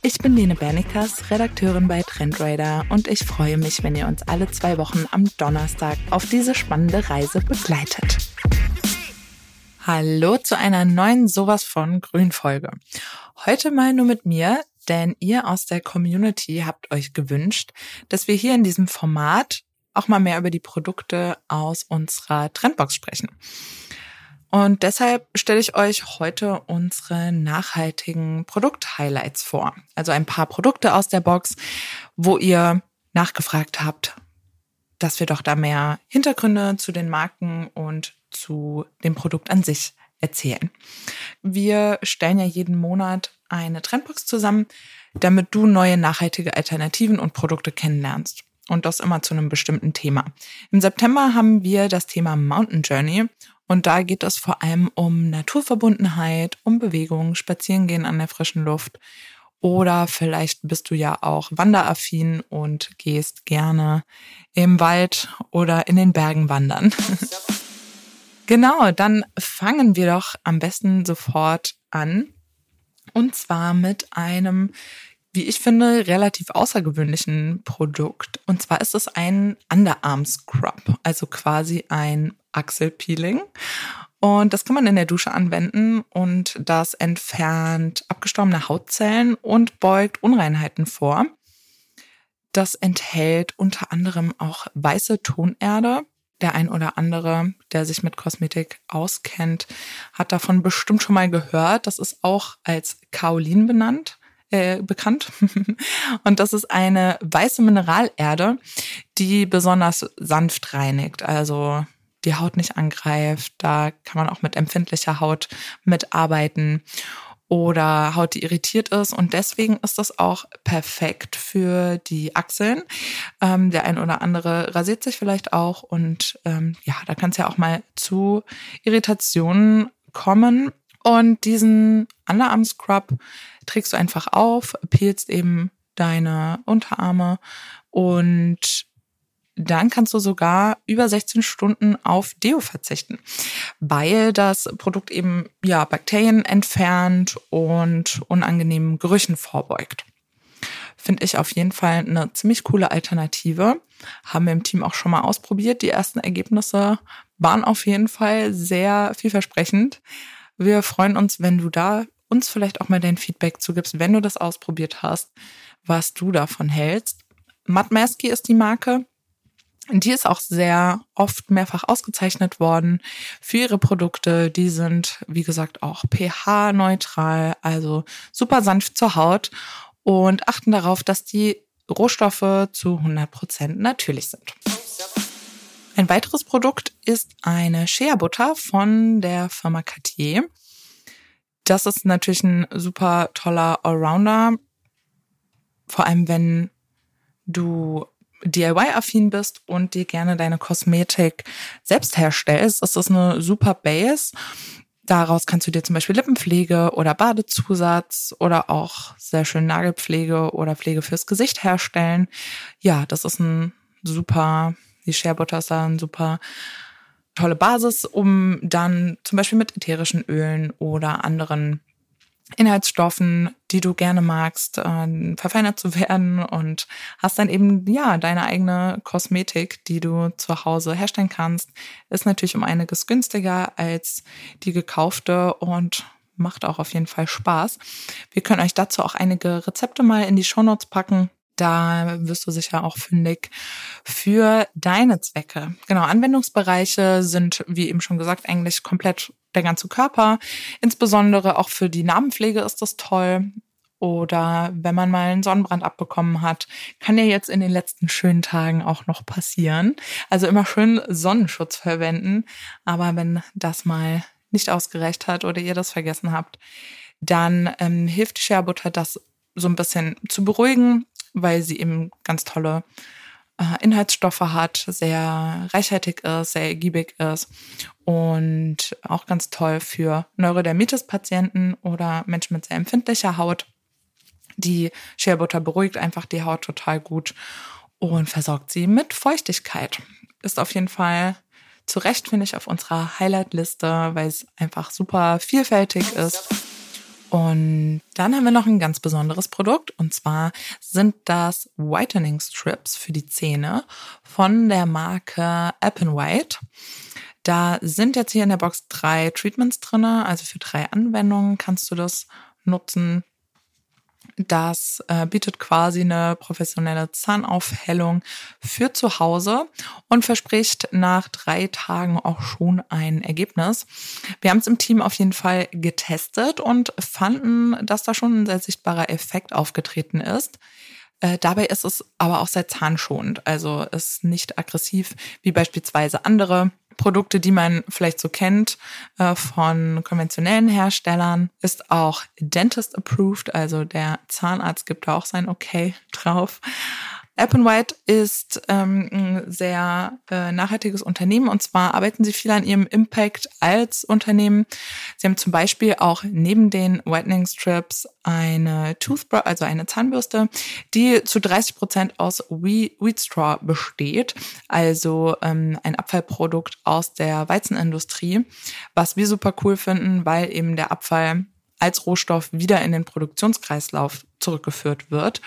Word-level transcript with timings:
Ich 0.00 0.18
bin 0.18 0.36
Lene 0.36 0.54
Bernikas, 0.54 1.28
Redakteurin 1.28 1.88
bei 1.88 2.02
Trendradar 2.02 2.86
und 2.88 3.08
ich 3.08 3.18
freue 3.18 3.58
mich, 3.58 3.82
wenn 3.82 3.96
ihr 3.96 4.06
uns 4.06 4.22
alle 4.22 4.48
zwei 4.48 4.78
Wochen 4.78 5.06
am 5.10 5.24
Donnerstag 5.38 5.98
auf 6.10 6.24
diese 6.24 6.54
spannende 6.54 7.10
Reise 7.10 7.40
begleitet. 7.40 8.18
Hallo 9.84 10.36
zu 10.36 10.56
einer 10.56 10.84
neuen 10.84 11.26
Sowas 11.26 11.64
von 11.64 12.00
Grün 12.00 12.30
Folge. 12.30 12.70
Heute 13.44 13.72
mal 13.72 13.92
nur 13.92 14.06
mit 14.06 14.24
mir, 14.24 14.60
denn 14.88 15.16
ihr 15.18 15.48
aus 15.48 15.66
der 15.66 15.80
Community 15.80 16.62
habt 16.64 16.92
euch 16.94 17.12
gewünscht, 17.12 17.72
dass 18.08 18.28
wir 18.28 18.36
hier 18.36 18.54
in 18.54 18.62
diesem 18.62 18.86
Format 18.86 19.62
auch 19.94 20.06
mal 20.06 20.20
mehr 20.20 20.38
über 20.38 20.50
die 20.50 20.60
Produkte 20.60 21.38
aus 21.48 21.82
unserer 21.82 22.52
Trendbox 22.52 22.94
sprechen. 22.94 23.30
Und 24.50 24.82
deshalb 24.82 25.26
stelle 25.34 25.60
ich 25.60 25.76
euch 25.76 26.18
heute 26.18 26.60
unsere 26.66 27.32
nachhaltigen 27.32 28.44
Produkt-Highlights 28.46 29.42
vor. 29.42 29.74
Also 29.94 30.12
ein 30.12 30.24
paar 30.24 30.46
Produkte 30.46 30.94
aus 30.94 31.08
der 31.08 31.20
Box, 31.20 31.56
wo 32.16 32.38
ihr 32.38 32.82
nachgefragt 33.12 33.82
habt, 33.82 34.16
dass 34.98 35.20
wir 35.20 35.26
doch 35.26 35.42
da 35.42 35.54
mehr 35.54 36.00
Hintergründe 36.08 36.76
zu 36.76 36.92
den 36.92 37.08
Marken 37.08 37.68
und 37.74 38.14
zu 38.30 38.84
dem 39.04 39.14
Produkt 39.14 39.50
an 39.50 39.62
sich 39.62 39.92
erzählen. 40.20 40.70
Wir 41.42 41.98
stellen 42.02 42.38
ja 42.38 42.44
jeden 42.44 42.76
Monat 42.76 43.32
eine 43.48 43.82
Trendbox 43.82 44.26
zusammen, 44.26 44.66
damit 45.14 45.48
du 45.50 45.66
neue 45.66 45.96
nachhaltige 45.96 46.56
Alternativen 46.56 47.18
und 47.18 47.32
Produkte 47.32 47.72
kennenlernst. 47.72 48.44
Und 48.68 48.84
das 48.84 49.00
immer 49.00 49.22
zu 49.22 49.32
einem 49.32 49.48
bestimmten 49.48 49.94
Thema. 49.94 50.26
Im 50.70 50.82
September 50.82 51.34
haben 51.34 51.62
wir 51.62 51.88
das 51.88 52.06
Thema 52.06 52.36
Mountain 52.36 52.82
Journey 52.82 53.26
und 53.68 53.86
da 53.86 54.02
geht 54.02 54.22
es 54.22 54.38
vor 54.38 54.62
allem 54.62 54.90
um 54.94 55.28
Naturverbundenheit, 55.28 56.56
um 56.64 56.78
Bewegung, 56.78 57.34
Spazierengehen 57.34 58.06
an 58.06 58.18
der 58.18 58.26
frischen 58.26 58.64
Luft. 58.64 58.98
Oder 59.60 60.06
vielleicht 60.06 60.60
bist 60.62 60.90
du 60.90 60.94
ja 60.94 61.18
auch 61.20 61.50
wanderaffin 61.50 62.40
und 62.48 62.96
gehst 62.96 63.44
gerne 63.44 64.04
im 64.54 64.80
Wald 64.80 65.28
oder 65.50 65.86
in 65.86 65.96
den 65.96 66.12
Bergen 66.12 66.48
wandern. 66.48 66.94
genau, 68.46 68.90
dann 68.92 69.24
fangen 69.38 69.96
wir 69.96 70.06
doch 70.14 70.34
am 70.44 70.60
besten 70.60 71.04
sofort 71.04 71.74
an. 71.90 72.32
Und 73.12 73.34
zwar 73.34 73.74
mit 73.74 74.06
einem, 74.12 74.70
wie 75.32 75.44
ich 75.44 75.58
finde, 75.58 76.06
relativ 76.06 76.50
außergewöhnlichen 76.50 77.62
Produkt. 77.64 78.40
Und 78.46 78.62
zwar 78.62 78.80
ist 78.80 78.94
es 78.94 79.08
ein 79.08 79.56
Underarm 79.70 80.24
Scrub, 80.24 80.98
also 81.02 81.26
quasi 81.26 81.84
ein 81.88 82.37
Achselpeeling. 82.52 83.42
Und 84.20 84.52
das 84.52 84.64
kann 84.64 84.74
man 84.74 84.86
in 84.86 84.96
der 84.96 85.06
Dusche 85.06 85.32
anwenden 85.32 86.00
und 86.10 86.56
das 86.60 86.94
entfernt 86.94 88.04
abgestorbene 88.08 88.68
Hautzellen 88.68 89.34
und 89.34 89.78
beugt 89.78 90.22
Unreinheiten 90.22 90.86
vor. 90.86 91.26
Das 92.52 92.74
enthält 92.74 93.54
unter 93.56 93.92
anderem 93.92 94.34
auch 94.38 94.66
weiße 94.74 95.22
Tonerde. 95.22 96.02
Der 96.40 96.54
ein 96.54 96.68
oder 96.68 96.96
andere, 96.98 97.54
der 97.72 97.84
sich 97.84 98.02
mit 98.04 98.16
Kosmetik 98.16 98.80
auskennt, 98.86 99.66
hat 100.12 100.30
davon 100.30 100.62
bestimmt 100.62 101.02
schon 101.02 101.14
mal 101.14 101.28
gehört. 101.28 101.86
Das 101.86 101.98
ist 101.98 102.18
auch 102.22 102.56
als 102.64 103.00
Kaolin 103.10 103.66
benannt. 103.66 104.18
Äh, 104.50 104.80
bekannt. 104.82 105.30
und 106.24 106.40
das 106.40 106.54
ist 106.54 106.70
eine 106.70 107.18
weiße 107.20 107.60
Mineralerde, 107.60 108.56
die 109.18 109.44
besonders 109.44 110.08
sanft 110.16 110.72
reinigt. 110.72 111.22
Also 111.22 111.84
die 112.24 112.34
Haut 112.34 112.56
nicht 112.56 112.76
angreift. 112.76 113.54
Da 113.58 113.90
kann 114.04 114.22
man 114.22 114.28
auch 114.28 114.42
mit 114.42 114.56
empfindlicher 114.56 115.20
Haut 115.20 115.48
mitarbeiten 115.84 116.82
oder 117.48 118.14
Haut, 118.14 118.34
die 118.34 118.42
irritiert 118.42 118.90
ist. 118.90 119.12
Und 119.12 119.32
deswegen 119.32 119.78
ist 119.78 119.98
das 119.98 120.18
auch 120.18 120.44
perfekt 120.64 121.34
für 121.34 121.98
die 121.98 122.36
Achseln. 122.36 122.82
Ähm, 123.40 123.70
der 123.70 123.84
ein 123.84 123.98
oder 123.98 124.20
andere 124.20 124.74
rasiert 124.74 125.02
sich 125.02 125.16
vielleicht 125.16 125.52
auch. 125.52 125.82
Und 125.82 126.38
ähm, 126.44 126.76
ja, 126.84 126.94
da 127.06 127.14
kann 127.14 127.30
es 127.30 127.38
ja 127.38 127.48
auch 127.48 127.56
mal 127.56 127.82
zu 127.96 128.42
Irritationen 128.82 129.90
kommen. 130.12 130.72
Und 131.02 131.44
diesen 131.44 132.06
Underarm 132.28 132.64
Scrub 132.64 133.14
trägst 133.64 133.92
du 133.92 133.96
einfach 133.96 134.26
auf, 134.32 134.74
peelst 134.90 135.30
eben 135.30 135.70
deine 135.94 136.60
Unterarme 136.66 137.38
und 137.90 138.87
dann 139.58 139.90
kannst 139.90 140.14
du 140.14 140.18
sogar 140.18 140.78
über 140.86 141.08
16 141.08 141.42
Stunden 141.42 141.96
auf 142.04 142.34
Deo 142.34 142.60
verzichten, 142.60 143.18
weil 143.80 144.32
das 144.32 144.68
Produkt 144.78 145.10
eben 145.10 145.48
ja 145.64 145.84
Bakterien 145.84 146.44
entfernt 146.44 147.38
und 147.50 148.20
unangenehmen 148.28 148.98
Gerüchen 148.98 149.36
vorbeugt. 149.36 150.04
Finde 150.96 151.24
ich 151.24 151.38
auf 151.38 151.52
jeden 151.52 151.72
Fall 151.72 151.98
eine 151.98 152.32
ziemlich 152.32 152.64
coole 152.64 152.90
Alternative. 152.90 153.80
Haben 154.24 154.46
wir 154.46 154.52
im 154.52 154.62
Team 154.62 154.82
auch 154.82 154.94
schon 154.94 155.12
mal 155.12 155.20
ausprobiert. 155.20 155.82
Die 155.82 155.90
ersten 155.90 156.20
Ergebnisse 156.20 156.98
waren 157.38 157.64
auf 157.64 157.86
jeden 157.86 158.08
Fall 158.08 158.52
sehr 158.52 159.12
vielversprechend. 159.16 160.00
Wir 160.56 160.82
freuen 160.82 161.16
uns, 161.16 161.40
wenn 161.40 161.58
du 161.58 161.70
da 161.70 162.04
uns 162.28 162.48
vielleicht 162.48 162.80
auch 162.80 162.88
mal 162.88 163.00
dein 163.00 163.16
Feedback 163.16 163.60
zugibst, 163.60 163.98
wenn 163.98 164.12
du 164.12 164.20
das 164.20 164.36
ausprobiert 164.36 165.02
hast, 165.02 165.30
was 165.84 166.14
du 166.14 166.32
davon 166.32 166.68
hältst. 166.68 167.20
Matt 167.64 167.90
Maskey 167.90 168.28
ist 168.28 168.48
die 168.48 168.54
Marke. 168.54 169.06
Die 169.90 170.10
ist 170.10 170.26
auch 170.26 170.40
sehr 170.40 171.00
oft 171.14 171.50
mehrfach 171.50 171.84
ausgezeichnet 171.84 172.60
worden 172.60 173.00
für 173.40 173.58
ihre 173.58 173.78
Produkte. 173.78 174.50
Die 174.50 174.68
sind, 174.68 175.24
wie 175.26 175.42
gesagt, 175.42 175.82
auch 175.82 176.04
pH-neutral, 176.14 177.56
also 177.62 178.04
super 178.30 178.62
sanft 178.62 178.98
zur 178.98 179.14
Haut 179.14 179.50
und 180.02 180.46
achten 180.46 180.72
darauf, 180.72 181.02
dass 181.02 181.24
die 181.24 181.62
Rohstoffe 181.90 182.68
zu 182.72 182.98
100 182.98 183.30
Prozent 183.30 183.78
natürlich 183.78 184.28
sind. 184.28 184.54
Ein 185.96 186.08
weiteres 186.08 186.44
Produkt 186.44 186.92
ist 187.04 187.32
eine 187.42 187.88
Shea-Butter 187.88 188.54
von 188.56 189.20
der 189.20 189.48
Firma 189.48 189.82
Cartier. 189.82 190.48
Das 191.64 191.86
ist 191.86 192.04
natürlich 192.04 192.44
ein 192.44 192.66
super 192.70 193.30
toller 193.34 193.84
Allrounder, 193.84 194.52
vor 195.86 196.06
allem 196.06 196.28
wenn 196.28 196.70
du 197.46 198.06
DIY-affin 198.44 199.30
bist 199.30 199.62
und 199.66 199.94
dir 199.94 200.04
gerne 200.04 200.36
deine 200.36 200.58
Kosmetik 200.58 201.44
selbst 201.82 202.16
herstellst, 202.16 202.82
ist 202.82 202.96
das 202.96 203.10
eine 203.10 203.40
super 203.40 203.74
Base. 203.74 204.32
Daraus 205.04 205.46
kannst 205.46 205.66
du 205.66 205.70
dir 205.70 205.82
zum 205.82 205.94
Beispiel 205.94 206.16
Lippenpflege 206.16 206.90
oder 206.92 207.14
Badezusatz 207.14 208.34
oder 208.38 208.68
auch 208.68 209.16
sehr 209.16 209.46
schön 209.46 209.64
Nagelpflege 209.64 210.52
oder 210.52 210.76
Pflege 210.76 211.00
fürs 211.00 211.26
Gesicht 211.26 211.64
herstellen. 211.64 212.28
Ja, 212.80 213.06
das 213.06 213.24
ist 213.24 213.40
ein 213.40 213.72
super, 214.02 214.74
die 215.06 215.14
Share 215.14 215.34
Butter 215.34 215.58
ist 215.58 215.70
da 215.70 215.86
ein 215.86 215.98
super 215.98 216.40
tolle 217.34 217.56
Basis, 217.56 218.04
um 218.04 218.58
dann 218.62 219.16
zum 219.24 219.36
Beispiel 219.36 219.56
mit 219.56 219.76
ätherischen 219.76 220.24
Ölen 220.28 220.72
oder 220.78 221.24
anderen 221.24 221.80
Inhaltsstoffen, 222.56 223.54
die 223.70 223.80
du 223.80 223.94
gerne 223.94 224.22
magst, 224.22 224.78
äh, 224.78 225.36
verfeinert 225.36 225.78
zu 225.78 225.94
werden 225.94 226.42
und 226.42 226.86
hast 227.18 227.38
dann 227.38 227.48
eben 227.48 227.86
ja 227.86 228.16
deine 228.16 228.44
eigene 228.44 229.00
Kosmetik, 229.04 229.84
die 229.84 230.00
du 230.00 230.30
zu 230.36 230.64
Hause 230.64 230.94
herstellen 230.94 231.28
kannst. 231.28 231.70
Ist 232.10 232.26
natürlich 232.26 232.56
um 232.56 232.64
einiges 232.64 233.06
günstiger 233.06 233.78
als 233.78 234.22
die 234.62 234.72
gekaufte 234.72 235.54
und 235.54 236.06
macht 236.36 236.64
auch 236.64 236.78
auf 236.78 236.92
jeden 236.94 237.06
Fall 237.06 237.26
Spaß. 237.26 237.78
Wir 238.30 238.42
können 238.42 238.60
euch 238.60 238.74
dazu 238.74 239.02
auch 239.02 239.14
einige 239.14 239.66
Rezepte 239.66 240.02
mal 240.02 240.24
in 240.24 240.36
die 240.36 240.44
Shownotes 240.44 240.86
packen. 240.86 241.30
Da 241.56 242.18
wirst 242.20 242.46
du 242.46 242.52
sicher 242.52 242.84
auch 242.84 242.96
fündig 242.96 243.50
für 244.04 244.68
deine 244.76 245.20
Zwecke. 245.20 245.74
Genau, 245.88 246.02
Anwendungsbereiche 246.02 247.24
sind, 247.24 247.64
wie 247.66 247.88
eben 247.88 248.00
schon 248.00 248.16
gesagt, 248.16 248.48
eigentlich 248.48 248.84
komplett 248.84 249.32
der 249.54 249.62
ganze 249.62 249.88
Körper. 249.88 250.38
Insbesondere 250.80 251.58
auch 251.58 251.68
für 251.68 251.90
die 251.90 252.04
Namenpflege 252.04 252.60
ist 252.60 252.82
das 252.82 252.96
toll. 252.96 253.52
Oder 254.00 254.70
wenn 254.74 254.94
man 254.94 255.10
mal 255.10 255.30
einen 255.30 255.42
Sonnenbrand 255.42 255.82
abbekommen 255.82 256.40
hat, 256.40 256.68
kann 257.00 257.18
ja 257.18 257.24
jetzt 257.24 257.48
in 257.48 257.58
den 257.58 257.70
letzten 257.70 258.08
schönen 258.08 258.42
Tagen 258.42 258.82
auch 258.82 259.06
noch 259.06 259.26
passieren. 259.26 259.96
Also 260.30 260.46
immer 260.46 260.64
schön 260.64 261.00
Sonnenschutz 261.08 261.76
verwenden. 261.76 262.44
Aber 262.84 263.16
wenn 263.16 263.42
das 263.54 263.84
mal 263.84 264.24
nicht 264.50 264.70
ausgereicht 264.70 265.26
hat 265.26 265.44
oder 265.44 265.60
ihr 265.60 265.74
das 265.74 265.90
vergessen 265.90 266.32
habt, 266.32 266.58
dann 267.20 267.74
ähm, 267.80 268.06
hilft 268.06 268.38
die 268.38 268.42
Shea 268.42 268.60
Butter, 268.60 268.90
das 268.90 269.20
so 269.56 269.68
ein 269.68 269.76
bisschen 269.76 270.16
zu 270.28 270.44
beruhigen, 270.44 271.06
weil 271.34 271.62
sie 271.62 271.80
eben 271.80 272.10
ganz 272.22 272.44
tolle 272.44 272.84
Inhaltsstoffe 273.80 274.40
hat, 274.40 274.84
sehr 274.86 275.68
reichhaltig 275.72 276.22
ist, 276.22 276.52
sehr 276.52 276.68
ergiebig 276.68 277.16
ist 277.18 277.48
und 278.04 278.96
auch 279.02 279.26
ganz 279.26 279.50
toll 279.50 279.80
für 279.80 280.26
Neurodermitis-Patienten 280.36 281.74
oder 281.82 282.22
Menschen 282.26 282.54
mit 282.54 282.66
sehr 282.66 282.76
empfindlicher 282.76 283.36
Haut. 283.36 283.66
Die 284.56 284.90
Shea 285.16 285.36
Butter 285.36 285.60
beruhigt 285.60 285.96
einfach 285.96 286.26
die 286.26 286.42
Haut 286.42 286.62
total 286.62 287.00
gut 287.00 287.34
und 287.98 288.28
versorgt 288.28 288.70
sie 288.70 288.86
mit 288.86 289.12
Feuchtigkeit. 289.12 290.00
Ist 290.42 290.58
auf 290.58 290.72
jeden 290.74 290.88
Fall 290.88 291.36
zu 291.86 291.98
Recht, 291.98 292.28
finde 292.28 292.44
ich, 292.44 292.54
auf 292.54 292.66
unserer 292.66 293.18
Highlight-Liste, 293.18 294.10
weil 294.14 294.28
es 294.28 294.46
einfach 294.56 294.90
super 294.90 295.40
vielfältig 295.40 296.12
ist. 296.12 296.48
Und 297.30 298.00
dann 298.14 298.34
haben 298.34 298.44
wir 298.44 298.50
noch 298.50 298.66
ein 298.66 298.78
ganz 298.78 299.00
besonderes 299.00 299.48
Produkt 299.48 299.90
und 299.98 300.14
zwar 300.14 300.52
sind 300.80 301.14
das 301.26 301.68
Whitening 301.76 302.40
Strips 302.40 302.96
für 302.96 303.12
die 303.12 303.26
Zähne 303.26 303.84
von 304.22 304.68
der 304.68 304.86
Marke 304.86 305.72
White. 305.82 306.58
Da 307.42 307.78
sind 307.82 308.16
jetzt 308.16 308.32
hier 308.32 308.44
in 308.44 308.48
der 308.48 308.56
Box 308.56 308.88
drei 308.88 309.30
Treatments 309.30 309.80
drinne, 309.80 310.24
also 310.26 310.44
für 310.44 310.58
drei 310.58 310.90
Anwendungen 310.90 311.58
kannst 311.58 311.90
du 311.90 311.94
das 311.94 312.26
nutzen. 312.64 313.24
Das 314.46 315.02
äh, 315.08 315.26
bietet 315.26 315.58
quasi 315.58 316.02
eine 316.02 316.36
professionelle 316.36 317.10
Zahnaufhellung 317.10 318.22
für 318.60 318.92
zu 318.92 319.18
Hause 319.18 319.66
und 320.08 320.24
verspricht 320.24 320.88
nach 320.92 321.28
drei 321.28 321.66
Tagen 321.66 322.18
auch 322.18 322.40
schon 322.40 322.82
ein 322.88 323.22
Ergebnis. 323.22 323.86
Wir 324.40 324.50
haben 324.50 324.58
es 324.58 324.66
im 324.66 324.78
Team 324.78 325.02
auf 325.02 325.14
jeden 325.14 325.32
Fall 325.32 325.68
getestet 325.72 326.60
und 326.60 326.92
fanden, 326.98 327.76
dass 327.84 328.04
da 328.04 328.14
schon 328.14 328.42
ein 328.42 328.46
sehr 328.46 328.60
sichtbarer 328.60 329.10
Effekt 329.10 329.52
aufgetreten 329.52 330.20
ist. 330.20 330.58
Äh, 331.20 331.38
dabei 331.38 331.66
ist 331.66 331.84
es 331.84 332.04
aber 332.18 332.40
auch 332.40 332.46
sehr 332.46 332.68
zahnschonend, 332.68 333.44
also 333.46 333.82
ist 333.82 334.22
nicht 334.22 334.58
aggressiv 334.58 335.16
wie 335.42 335.50
beispielsweise 335.50 336.24
andere 336.24 336.70
Produkte, 336.98 337.40
die 337.40 337.52
man 337.52 337.84
vielleicht 337.88 338.20
so 338.20 338.28
kennt 338.28 338.76
äh, 339.18 339.34
von 339.34 340.04
konventionellen 340.04 340.68
Herstellern, 340.68 341.48
ist 341.62 341.90
auch 341.90 342.24
Dentist 342.38 342.98
approved, 342.98 343.54
also 343.54 343.84
der 343.84 344.18
Zahnarzt 344.28 344.84
gibt 344.84 345.08
da 345.08 345.16
auch 345.16 345.24
sein 345.24 345.48
Okay 345.48 345.94
drauf. 346.12 346.60
White 347.38 347.94
ist 348.06 348.62
ähm, 348.68 349.08
ein 349.12 349.44
sehr 349.50 350.18
äh, 350.30 350.50
nachhaltiges 350.50 351.02
Unternehmen 351.02 351.48
und 351.48 351.62
zwar 351.62 351.94
arbeiten 351.94 352.24
sie 352.24 352.32
viel 352.32 352.50
an 352.50 352.64
ihrem 352.64 352.86
Impact 352.86 353.48
als 353.60 354.04
Unternehmen. 354.04 354.66
Sie 355.16 355.26
haben 355.26 355.36
zum 355.36 355.52
Beispiel 355.52 355.94
auch 355.98 356.24
neben 356.24 356.70
den 356.70 357.00
Whitening 357.04 357.46
Strips 357.46 358.08
eine 358.24 358.98
Toothbrush, 358.98 359.42
also 359.44 359.64
eine 359.64 359.86
Zahnbürste, 359.86 360.48
die 360.94 361.22
zu 361.22 361.40
30 361.40 361.76
Prozent 361.76 362.18
aus 362.18 362.42
Wheat 362.50 363.20
Straw 363.20 363.58
besteht, 363.62 364.34
also 364.66 365.36
ähm, 365.40 365.78
ein 365.84 365.94
Abfallprodukt 365.94 366.78
aus 366.82 367.14
der 367.14 367.48
Weizenindustrie, 367.48 368.46
was 368.94 369.16
wir 369.16 369.26
super 369.26 369.54
cool 369.62 369.76
finden, 369.76 370.26
weil 370.26 370.52
eben 370.52 370.74
der 370.74 370.90
Abfall 370.90 371.46
als 371.78 372.06
Rohstoff 372.06 372.48
wieder 372.52 372.82
in 372.82 372.92
den 372.92 373.04
Produktionskreislauf 373.04 374.26
zurückgeführt 374.40 375.10
wird. 375.10 375.40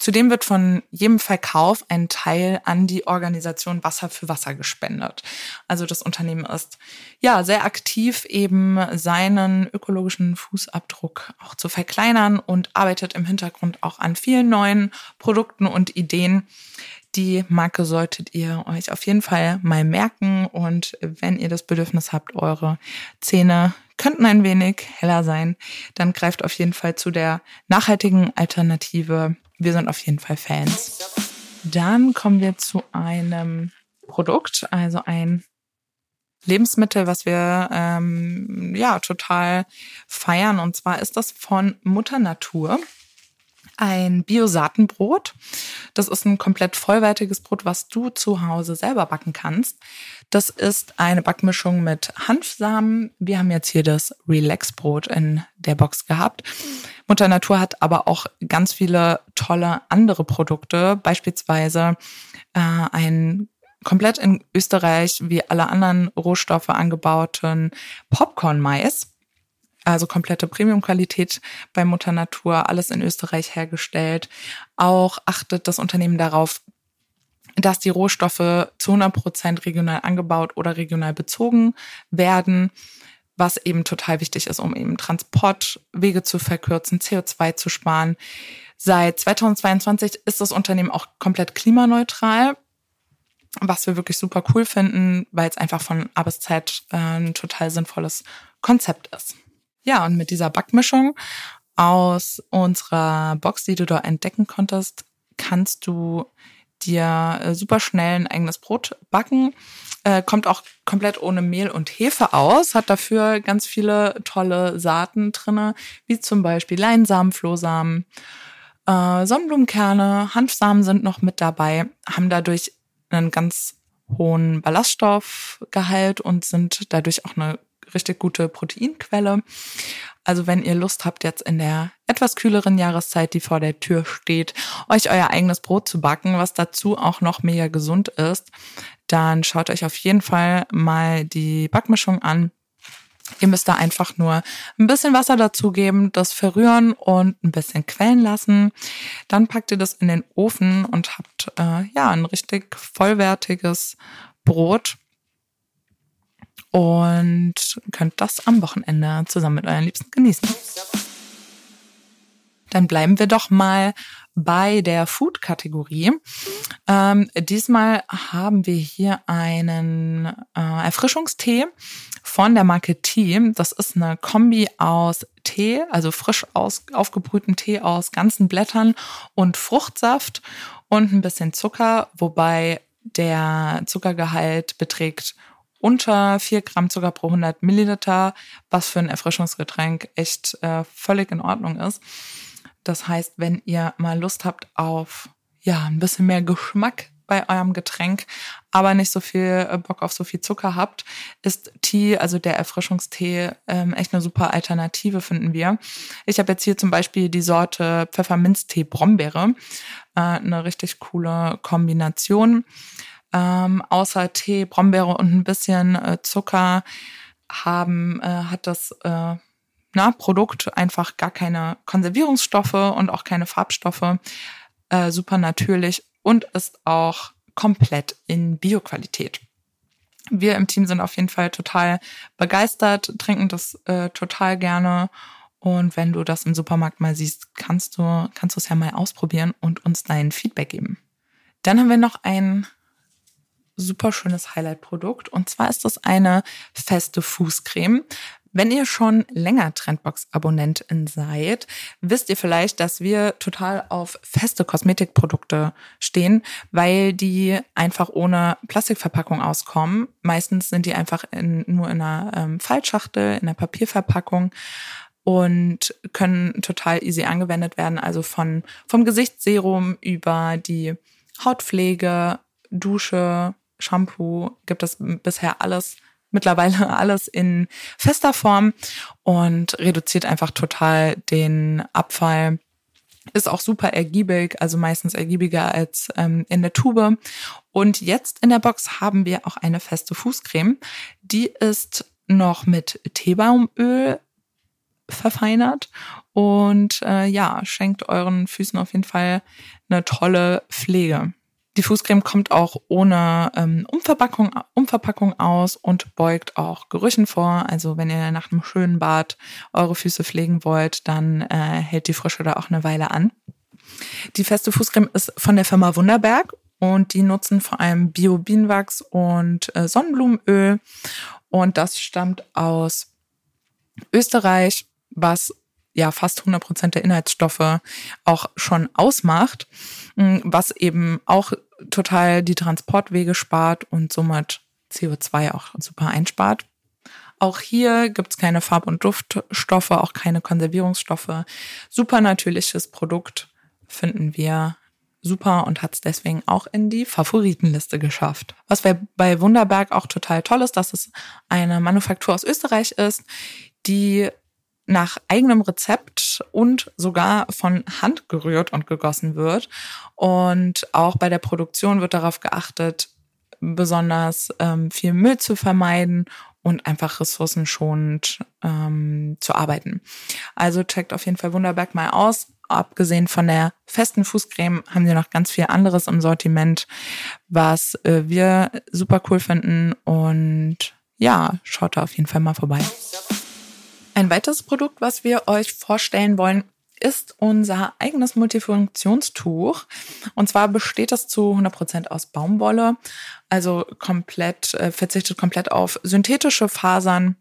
Zudem 0.00 0.30
wird 0.30 0.46
von 0.46 0.82
jedem 0.90 1.18
Verkauf 1.18 1.84
ein 1.90 2.08
Teil 2.08 2.62
an 2.64 2.86
die 2.86 3.06
Organisation 3.06 3.84
Wasser 3.84 4.08
für 4.08 4.30
Wasser 4.30 4.54
gespendet. 4.54 5.22
Also 5.68 5.84
das 5.84 6.00
Unternehmen 6.00 6.46
ist 6.46 6.78
ja 7.20 7.44
sehr 7.44 7.66
aktiv, 7.66 8.24
eben 8.24 8.78
seinen 8.94 9.68
ökologischen 9.74 10.36
Fußabdruck 10.36 11.34
auch 11.38 11.54
zu 11.54 11.68
verkleinern 11.68 12.38
und 12.38 12.70
arbeitet 12.72 13.12
im 13.12 13.26
Hintergrund 13.26 13.76
auch 13.82 13.98
an 13.98 14.16
vielen 14.16 14.48
neuen 14.48 14.90
Produkten 15.18 15.66
und 15.66 15.94
Ideen. 15.94 16.46
Die 17.14 17.44
Marke 17.50 17.84
solltet 17.84 18.34
ihr 18.34 18.64
euch 18.66 18.90
auf 18.90 19.04
jeden 19.04 19.20
Fall 19.20 19.60
mal 19.62 19.84
merken 19.84 20.46
und 20.46 20.96
wenn 21.02 21.38
ihr 21.38 21.50
das 21.50 21.62
Bedürfnis 21.62 22.10
habt, 22.10 22.34
eure 22.34 22.78
Zähne 23.20 23.74
könnten 23.98 24.24
ein 24.24 24.44
wenig 24.44 24.86
heller 24.98 25.24
sein, 25.24 25.56
dann 25.94 26.14
greift 26.14 26.42
auf 26.42 26.54
jeden 26.54 26.72
Fall 26.72 26.94
zu 26.94 27.10
der 27.10 27.42
nachhaltigen 27.68 28.34
Alternative 28.34 29.36
wir 29.60 29.72
sind 29.72 29.88
auf 29.88 29.98
jeden 30.00 30.18
Fall 30.18 30.36
Fans. 30.36 30.98
Dann 31.64 32.14
kommen 32.14 32.40
wir 32.40 32.56
zu 32.56 32.82
einem 32.92 33.70
Produkt, 34.08 34.66
also 34.70 35.02
ein 35.04 35.44
Lebensmittel, 36.46 37.06
was 37.06 37.26
wir 37.26 37.68
ähm, 37.70 38.74
ja 38.74 38.98
total 38.98 39.66
feiern. 40.08 40.58
Und 40.58 40.74
zwar 40.74 41.00
ist 41.00 41.16
das 41.18 41.30
von 41.32 41.76
Mutter 41.82 42.18
Natur 42.18 42.80
ein 43.80 44.24
Biosaatenbrot. 44.24 45.34
Das 45.94 46.08
ist 46.08 46.26
ein 46.26 46.38
komplett 46.38 46.76
vollwertiges 46.76 47.40
Brot, 47.40 47.64
was 47.64 47.88
du 47.88 48.10
zu 48.10 48.46
Hause 48.46 48.76
selber 48.76 49.06
backen 49.06 49.32
kannst. 49.32 49.78
Das 50.28 50.50
ist 50.50 50.94
eine 50.98 51.22
Backmischung 51.22 51.82
mit 51.82 52.12
Hanfsamen. 52.28 53.12
Wir 53.18 53.38
haben 53.38 53.50
jetzt 53.50 53.68
hier 53.68 53.82
das 53.82 54.14
Relax-Brot 54.28 55.06
in 55.08 55.42
der 55.56 55.74
Box 55.74 56.06
gehabt. 56.06 56.42
Mutter 57.08 57.26
Natur 57.26 57.58
hat 57.58 57.82
aber 57.82 58.06
auch 58.06 58.26
ganz 58.46 58.72
viele 58.72 59.20
tolle 59.34 59.82
andere 59.88 60.24
Produkte, 60.24 60.96
beispielsweise 60.96 61.96
äh, 62.52 62.60
ein 62.92 63.48
komplett 63.82 64.18
in 64.18 64.44
Österreich 64.54 65.22
wie 65.24 65.48
alle 65.48 65.68
anderen 65.68 66.08
Rohstoffe 66.08 66.68
angebauten 66.68 67.70
Popcorn-Mais 68.10 69.09
also 69.92 70.06
komplette 70.06 70.46
Premium-Qualität 70.46 71.40
bei 71.72 71.84
Mutter 71.84 72.12
Natur, 72.12 72.68
alles 72.68 72.90
in 72.90 73.02
Österreich 73.02 73.54
hergestellt. 73.54 74.28
Auch 74.76 75.18
achtet 75.26 75.68
das 75.68 75.78
Unternehmen 75.78 76.18
darauf, 76.18 76.60
dass 77.56 77.78
die 77.78 77.90
Rohstoffe 77.90 78.68
zu 78.78 78.92
100 78.92 79.12
Prozent 79.12 79.66
regional 79.66 80.00
angebaut 80.02 80.52
oder 80.56 80.76
regional 80.76 81.12
bezogen 81.12 81.74
werden, 82.10 82.70
was 83.36 83.56
eben 83.56 83.84
total 83.84 84.20
wichtig 84.20 84.46
ist, 84.46 84.60
um 84.60 84.76
eben 84.76 84.96
Transportwege 84.96 86.22
zu 86.22 86.38
verkürzen, 86.38 87.00
CO2 87.00 87.56
zu 87.56 87.68
sparen. 87.68 88.16
Seit 88.76 89.18
2022 89.20 90.20
ist 90.24 90.40
das 90.40 90.52
Unternehmen 90.52 90.90
auch 90.90 91.06
komplett 91.18 91.54
klimaneutral, 91.54 92.56
was 93.60 93.86
wir 93.86 93.96
wirklich 93.96 94.18
super 94.18 94.44
cool 94.54 94.64
finden, 94.64 95.26
weil 95.32 95.48
es 95.48 95.56
einfach 95.56 95.82
von 95.82 96.08
A 96.14 96.22
bis 96.22 96.40
Z 96.40 96.84
äh, 96.90 96.96
ein 96.96 97.34
total 97.34 97.70
sinnvolles 97.70 98.24
Konzept 98.60 99.14
ist. 99.14 99.34
Ja, 99.82 100.04
und 100.04 100.16
mit 100.16 100.30
dieser 100.30 100.50
Backmischung 100.50 101.16
aus 101.76 102.42
unserer 102.50 103.36
Box, 103.36 103.64
die 103.64 103.74
du 103.74 103.86
da 103.86 103.98
entdecken 103.98 104.46
konntest, 104.46 105.04
kannst 105.36 105.86
du 105.86 106.26
dir 106.82 107.40
äh, 107.42 107.54
super 107.54 107.80
schnell 107.80 108.16
ein 108.16 108.26
eigenes 108.26 108.58
Brot 108.58 108.96
backen. 109.10 109.54
Äh, 110.04 110.22
kommt 110.22 110.46
auch 110.46 110.62
komplett 110.84 111.22
ohne 111.22 111.42
Mehl 111.42 111.70
und 111.70 111.90
Hefe 111.90 112.32
aus, 112.32 112.74
hat 112.74 112.88
dafür 112.88 113.40
ganz 113.40 113.66
viele 113.66 114.14
tolle 114.24 114.80
Saaten 114.80 115.32
drinne, 115.32 115.74
wie 116.06 116.20
zum 116.20 116.42
Beispiel 116.42 116.80
Leinsamen, 116.80 117.32
Flohsamen, 117.32 118.06
äh, 118.86 119.26
Sonnenblumenkerne, 119.26 120.34
Hanfsamen 120.34 120.82
sind 120.82 121.02
noch 121.02 121.20
mit 121.20 121.40
dabei, 121.40 121.86
haben 122.08 122.30
dadurch 122.30 122.72
einen 123.10 123.30
ganz 123.30 123.76
hohen 124.16 124.62
Ballaststoffgehalt 124.62 126.20
und 126.20 126.44
sind 126.44 126.92
dadurch 126.92 127.24
auch 127.24 127.36
eine 127.36 127.58
richtig 127.94 128.18
gute 128.18 128.48
Proteinquelle. 128.48 129.42
Also 130.24 130.46
wenn 130.46 130.62
ihr 130.62 130.74
Lust 130.74 131.04
habt, 131.04 131.24
jetzt 131.24 131.42
in 131.42 131.58
der 131.58 131.92
etwas 132.06 132.36
kühleren 132.36 132.78
Jahreszeit, 132.78 133.34
die 133.34 133.40
vor 133.40 133.60
der 133.60 133.80
Tür 133.80 134.04
steht, 134.04 134.54
euch 134.88 135.10
euer 135.10 135.30
eigenes 135.30 135.60
Brot 135.60 135.88
zu 135.88 136.00
backen, 136.00 136.38
was 136.38 136.54
dazu 136.54 136.98
auch 136.98 137.20
noch 137.20 137.42
mega 137.42 137.68
gesund 137.68 138.08
ist, 138.08 138.50
dann 139.06 139.44
schaut 139.44 139.70
euch 139.70 139.84
auf 139.84 139.96
jeden 139.96 140.20
Fall 140.20 140.66
mal 140.72 141.24
die 141.24 141.68
Backmischung 141.68 142.22
an. 142.22 142.52
Ihr 143.38 143.48
müsst 143.48 143.68
da 143.68 143.74
einfach 143.74 144.16
nur 144.18 144.42
ein 144.78 144.86
bisschen 144.86 145.14
Wasser 145.14 145.36
dazugeben, 145.36 146.10
das 146.12 146.32
verrühren 146.32 146.92
und 146.92 147.42
ein 147.44 147.52
bisschen 147.52 147.86
quellen 147.86 148.20
lassen. 148.20 148.72
Dann 149.28 149.46
packt 149.46 149.70
ihr 149.70 149.76
das 149.76 149.94
in 149.94 150.08
den 150.08 150.24
Ofen 150.34 150.84
und 150.84 151.16
habt 151.16 151.52
äh, 151.58 151.84
ja 151.94 152.10
ein 152.10 152.24
richtig 152.24 152.74
vollwertiges 152.76 153.96
Brot 154.44 154.96
und 156.70 157.54
könnt 157.92 158.14
das 158.20 158.46
am 158.46 158.62
Wochenende 158.62 159.24
zusammen 159.26 159.56
mit 159.56 159.66
euren 159.66 159.84
Liebsten 159.84 160.10
genießen. 160.10 160.48
Dann 162.70 162.86
bleiben 162.86 163.18
wir 163.18 163.26
doch 163.26 163.50
mal 163.50 163.94
bei 164.34 164.80
der 164.80 165.06
Food-Kategorie. 165.06 166.12
Ähm, 166.86 167.30
diesmal 167.36 168.02
haben 168.08 168.64
wir 168.64 168.76
hier 168.76 169.20
einen 169.26 170.26
äh, 170.26 170.84
Erfrischungstee 170.84 171.66
von 172.22 172.54
der 172.54 172.64
Marke 172.64 173.02
Tee. 173.02 173.52
Das 173.54 173.72
ist 173.72 173.96
eine 173.96 174.16
Kombi 174.16 174.68
aus 174.78 175.26
Tee, 175.42 175.82
also 175.90 176.12
frisch 176.12 176.46
aus, 176.54 176.84
aufgebrühten 176.92 177.56
Tee 177.56 177.80
aus 177.80 178.12
ganzen 178.12 178.46
Blättern 178.46 178.94
und 179.34 179.56
Fruchtsaft 179.56 180.42
und 180.88 181.12
ein 181.12 181.22
bisschen 181.22 181.52
Zucker, 181.52 182.08
wobei 182.16 182.80
der 183.02 183.82
Zuckergehalt 183.86 184.78
beträgt 184.78 185.34
unter 185.80 186.38
4 186.38 186.62
Gramm 186.62 186.90
Zucker 186.90 187.10
pro 187.10 187.28
100 187.28 187.62
Milliliter, 187.62 188.34
was 188.70 188.88
für 188.88 189.00
ein 189.00 189.08
Erfrischungsgetränk 189.08 190.10
echt 190.14 190.56
äh, 190.62 190.84
völlig 190.84 191.32
in 191.32 191.40
Ordnung 191.40 191.80
ist. 191.80 192.02
Das 192.84 193.08
heißt, 193.08 193.34
wenn 193.36 193.62
ihr 193.64 193.94
mal 193.98 194.18
Lust 194.18 194.44
habt 194.44 194.68
auf 194.74 195.28
ja 195.60 195.84
ein 195.84 195.98
bisschen 195.98 196.26
mehr 196.26 196.42
Geschmack 196.42 197.10
bei 197.26 197.48
eurem 197.48 197.72
Getränk, 197.72 198.26
aber 198.72 198.92
nicht 198.92 199.12
so 199.12 199.20
viel 199.20 199.68
äh, 199.70 199.78
Bock 199.78 200.02
auf 200.02 200.12
so 200.12 200.24
viel 200.24 200.40
Zucker 200.40 200.74
habt, 200.74 201.04
ist 201.42 201.72
Tee, 201.80 202.18
also 202.18 202.40
der 202.40 202.56
Erfrischungstee, 202.56 203.50
ähm, 203.68 203.94
echt 203.94 204.12
eine 204.12 204.20
super 204.20 204.52
Alternative, 204.52 205.20
finden 205.20 205.52
wir. 205.52 205.78
Ich 206.26 206.40
habe 206.40 206.52
jetzt 206.52 206.64
hier 206.64 206.76
zum 206.76 206.90
Beispiel 206.90 207.28
die 207.28 207.40
Sorte 207.40 208.08
Pfefferminztee 208.10 208.82
Brombeere. 208.82 209.54
Äh, 210.16 210.20
eine 210.20 210.64
richtig 210.64 210.98
coole 210.98 211.60
Kombination. 211.62 212.64
Ähm, 213.32 213.82
außer 213.88 214.32
Tee, 214.32 214.64
Brombeere 214.64 215.16
und 215.16 215.32
ein 215.32 215.44
bisschen 215.44 215.94
äh, 215.94 216.18
Zucker 216.22 216.82
haben, 217.50 218.20
äh, 218.22 218.26
hat 218.26 218.66
das 218.66 218.92
äh, 219.04 219.36
na, 219.94 220.12
Produkt 220.12 220.76
einfach 220.76 221.16
gar 221.16 221.30
keine 221.30 221.76
Konservierungsstoffe 221.84 222.74
und 222.74 223.10
auch 223.10 223.24
keine 223.24 223.46
Farbstoffe. 223.46 224.18
Äh, 224.88 225.10
super 225.10 225.38
natürlich 225.38 226.04
und 226.22 226.44
ist 226.52 226.78
auch 226.84 227.32
komplett 227.54 228.16
in 228.26 228.58
Bioqualität. 228.58 229.40
Wir 230.30 230.54
im 230.54 230.66
Team 230.66 230.86
sind 230.86 231.00
auf 231.00 231.16
jeden 231.16 231.28
Fall 231.28 231.50
total 231.50 231.98
begeistert, 232.36 233.12
trinken 233.18 233.48
das 233.48 233.74
äh, 233.86 234.10
total 234.10 234.58
gerne. 234.58 235.10
Und 235.58 235.96
wenn 235.96 236.12
du 236.12 236.24
das 236.24 236.44
im 236.44 236.54
Supermarkt 236.54 237.00
mal 237.00 237.14
siehst, 237.14 237.54
kannst 237.54 237.98
du, 237.98 238.28
kannst 238.34 238.56
du 238.56 238.60
es 238.60 238.68
ja 238.68 238.76
mal 238.76 238.90
ausprobieren 238.90 239.54
und 239.60 239.84
uns 239.84 240.04
dein 240.04 240.32
Feedback 240.32 240.70
geben. 240.70 240.98
Dann 241.62 241.78
haben 241.78 241.90
wir 241.90 241.98
noch 241.98 242.16
ein 242.22 242.66
super 243.80 244.12
schönes 244.12 244.54
Highlight-Produkt. 244.54 245.28
Und 245.28 245.48
zwar 245.48 245.68
ist 245.70 245.84
das 245.84 246.04
eine 246.04 246.42
feste 246.72 247.22
Fußcreme. 247.22 248.04
Wenn 248.52 248.72
ihr 248.72 248.84
schon 248.84 249.24
länger 249.30 249.72
Trendbox-Abonnentin 249.74 251.06
seid, 251.06 251.68
wisst 252.00 252.30
ihr 252.30 252.36
vielleicht, 252.36 252.80
dass 252.80 253.00
wir 253.00 253.38
total 253.38 253.84
auf 253.90 254.18
feste 254.22 254.64
Kosmetikprodukte 254.64 255.72
stehen, 256.00 256.42
weil 256.72 257.12
die 257.12 257.60
einfach 257.76 258.08
ohne 258.08 258.58
Plastikverpackung 258.66 259.40
auskommen. 259.40 260.08
Meistens 260.22 260.68
sind 260.68 260.86
die 260.86 260.94
einfach 260.94 261.24
in, 261.30 261.64
nur 261.68 261.88
in 261.90 262.02
einer 262.02 262.32
ähm, 262.34 262.60
Fallschachtel, 262.60 263.34
in 263.34 263.42
einer 263.42 263.54
Papierverpackung 263.54 264.50
und 265.22 265.94
können 266.12 266.60
total 266.60 267.04
easy 267.04 267.22
angewendet 267.22 267.76
werden. 267.76 267.98
Also 267.98 268.22
von, 268.22 268.64
vom 268.88 269.04
Gesichtsserum 269.04 269.96
über 270.00 270.56
die 270.56 270.94
Hautpflege, 271.44 272.40
Dusche, 272.70 273.54
Shampoo 273.80 274.56
gibt 274.66 274.82
es 274.82 274.96
bisher 274.98 275.60
alles 275.60 275.96
mittlerweile 276.30 276.88
alles 276.96 277.28
in 277.28 277.68
fester 277.98 278.32
Form 278.32 278.72
und 279.22 279.78
reduziert 279.78 280.26
einfach 280.26 280.50
total 280.50 281.16
den 281.30 281.82
Abfall. 281.92 282.58
Ist 283.34 283.48
auch 283.48 283.60
super 283.60 283.92
ergiebig, 283.92 284.60
also 284.60 284.78
meistens 284.78 285.14
ergiebiger 285.14 285.74
als 285.74 286.08
ähm, 286.16 286.46
in 286.48 286.62
der 286.62 286.72
Tube. 286.72 287.18
Und 287.70 288.00
jetzt 288.00 288.38
in 288.42 288.48
der 288.48 288.58
Box 288.58 289.00
haben 289.00 289.26
wir 289.26 289.46
auch 289.46 289.56
eine 289.56 289.78
feste 289.78 290.14
Fußcreme. 290.14 290.78
Die 291.22 291.46
ist 291.60 292.10
noch 292.26 292.66
mit 292.66 293.00
Teebaumöl 293.12 294.20
verfeinert 295.08 295.90
und 296.32 297.02
äh, 297.02 297.26
ja, 297.26 297.60
schenkt 297.64 298.08
euren 298.08 298.46
Füßen 298.46 298.78
auf 298.78 298.92
jeden 298.92 299.04
Fall 299.04 299.42
eine 299.88 300.04
tolle 300.04 300.62
Pflege. 300.70 301.34
Die 301.80 301.84
Fußcreme 301.84 302.22
kommt 302.22 302.50
auch 302.50 302.76
ohne 302.88 303.50
ähm, 303.56 303.86
Umverpackung, 303.90 304.50
Umverpackung 304.74 305.40
aus 305.40 305.76
und 305.76 306.14
beugt 306.14 306.58
auch 306.58 306.90
Gerüchen 306.90 307.26
vor. 307.26 307.70
Also 307.70 307.96
wenn 307.96 308.10
ihr 308.10 308.30
nach 308.32 308.52
einem 308.52 308.62
schönen 308.62 308.98
Bad 308.98 309.38
eure 309.72 309.94
Füße 309.94 310.22
pflegen 310.22 310.62
wollt, 310.62 311.08
dann 311.08 311.40
äh, 311.40 311.56
hält 311.56 312.08
die 312.08 312.12
Frische 312.12 312.42
da 312.42 312.52
auch 312.52 312.68
eine 312.68 312.84
Weile 312.84 313.12
an. 313.12 313.32
Die 314.36 314.44
feste 314.44 314.72
Fußcreme 314.72 315.08
ist 315.14 315.32
von 315.38 315.56
der 315.56 315.64
Firma 315.64 315.96
Wunderberg 315.96 316.52
und 316.80 317.14
die 317.14 317.22
nutzen 317.22 317.62
vor 317.62 317.80
allem 317.80 318.12
Bio-Bienenwachs 318.12 319.00
und 319.00 319.74
äh, 319.74 319.88
Sonnenblumenöl. 319.88 320.80
Und 321.48 321.78
das 321.78 321.98
stammt 321.98 322.44
aus 322.54 323.06
Österreich, 324.12 324.84
was 325.08 325.54
ja 325.92 326.10
fast 326.12 326.40
100 326.40 326.62
Prozent 326.62 326.94
der 326.94 327.04
Inhaltsstoffe 327.04 327.80
auch 328.24 328.46
schon 328.56 328.88
ausmacht, 328.94 329.66
mm, 330.16 330.38
was 330.44 330.70
eben 330.70 331.20
auch 331.26 331.52
total 331.90 332.42
die 332.42 332.54
Transportwege 332.54 333.34
spart 333.34 333.84
und 333.90 334.12
somit 334.12 334.60
CO2 334.92 335.52
auch 335.52 335.74
super 335.78 336.08
einspart. 336.08 336.66
Auch 337.38 337.60
hier 337.60 338.10
gibt's 338.10 338.36
keine 338.36 338.60
Farb- 338.60 338.86
und 338.86 339.02
Duftstoffe, 339.02 339.92
auch 339.92 340.12
keine 340.12 340.42
Konservierungsstoffe. 340.42 341.44
Super 341.88 342.20
natürliches 342.20 342.90
Produkt 342.90 343.48
finden 343.88 344.36
wir 344.36 344.76
super 345.22 345.66
und 345.66 345.82
hat 345.82 345.94
es 345.94 346.00
deswegen 346.00 346.42
auch 346.46 346.66
in 346.70 346.90
die 346.90 347.04
Favoritenliste 347.04 347.98
geschafft. 347.98 348.54
Was 348.68 348.82
bei 348.82 349.40
Wunderberg 349.40 349.92
auch 349.92 350.06
total 350.06 350.42
toll 350.42 350.62
ist, 350.62 350.76
dass 350.76 350.92
es 350.92 351.10
eine 351.48 351.80
Manufaktur 351.80 352.34
aus 352.34 352.44
Österreich 352.44 352.92
ist, 352.92 353.22
die 353.86 354.30
nach 354.90 355.18
eigenem 355.28 355.60
Rezept 355.60 356.42
und 356.50 356.90
sogar 356.96 357.46
von 357.50 357.84
Hand 358.02 358.28
gerührt 358.28 358.72
und 358.72 358.86
gegossen 358.86 359.36
wird. 359.36 359.68
Und 360.16 360.88
auch 360.92 361.16
bei 361.16 361.28
der 361.28 361.38
Produktion 361.38 362.00
wird 362.00 362.12
darauf 362.12 362.40
geachtet, 362.40 363.08
besonders 363.60 364.48
ähm, 364.58 364.90
viel 364.90 365.12
Müll 365.12 365.38
zu 365.38 365.54
vermeiden 365.54 366.24
und 366.62 366.86
einfach 366.86 367.20
ressourcenschonend 367.20 368.40
ähm, 368.62 369.36
zu 369.40 369.54
arbeiten. 369.54 370.00
Also 370.54 370.82
checkt 370.82 371.12
auf 371.12 371.24
jeden 371.24 371.36
Fall 371.36 371.52
Wunderberg 371.52 371.94
mal 371.94 372.10
aus. 372.10 372.48
Abgesehen 372.68 373.28
von 373.28 373.46
der 373.46 373.72
festen 373.86 374.24
Fußcreme 374.24 374.82
haben 374.88 375.06
sie 375.06 375.14
noch 375.14 375.30
ganz 375.30 375.50
viel 375.50 375.66
anderes 375.68 376.06
im 376.06 376.20
Sortiment, 376.20 376.86
was 377.48 377.94
äh, 378.04 378.24
wir 378.26 378.70
super 378.90 379.22
cool 379.30 379.40
finden. 379.40 379.94
Und 380.04 380.94
ja, 381.16 381.54
schaut 381.62 381.96
da 381.96 382.02
auf 382.02 382.16
jeden 382.16 382.26
Fall 382.26 382.40
mal 382.40 382.54
vorbei. 382.54 382.80
Ein 384.20 384.28
weiteres 384.28 384.62
Produkt, 384.62 385.00
was 385.00 385.24
wir 385.24 385.44
euch 385.48 385.72
vorstellen 385.72 386.36
wollen, 386.36 386.64
ist 387.00 387.34
unser 387.38 387.94
eigenes 387.98 388.36
Multifunktionstuch. 388.36 389.86
Und 390.34 390.46
zwar 390.46 390.68
besteht 390.68 391.10
es 391.12 391.26
zu 391.26 391.52
100 391.52 391.72
Prozent 391.72 392.10
aus 392.10 392.26
Baumwolle, 392.26 392.98
also 393.48 393.86
komplett, 393.98 394.74
äh, 394.74 394.92
verzichtet 394.92 395.38
komplett 395.38 395.72
auf 395.72 395.98
synthetische 396.02 396.68
Fasern, 396.68 397.36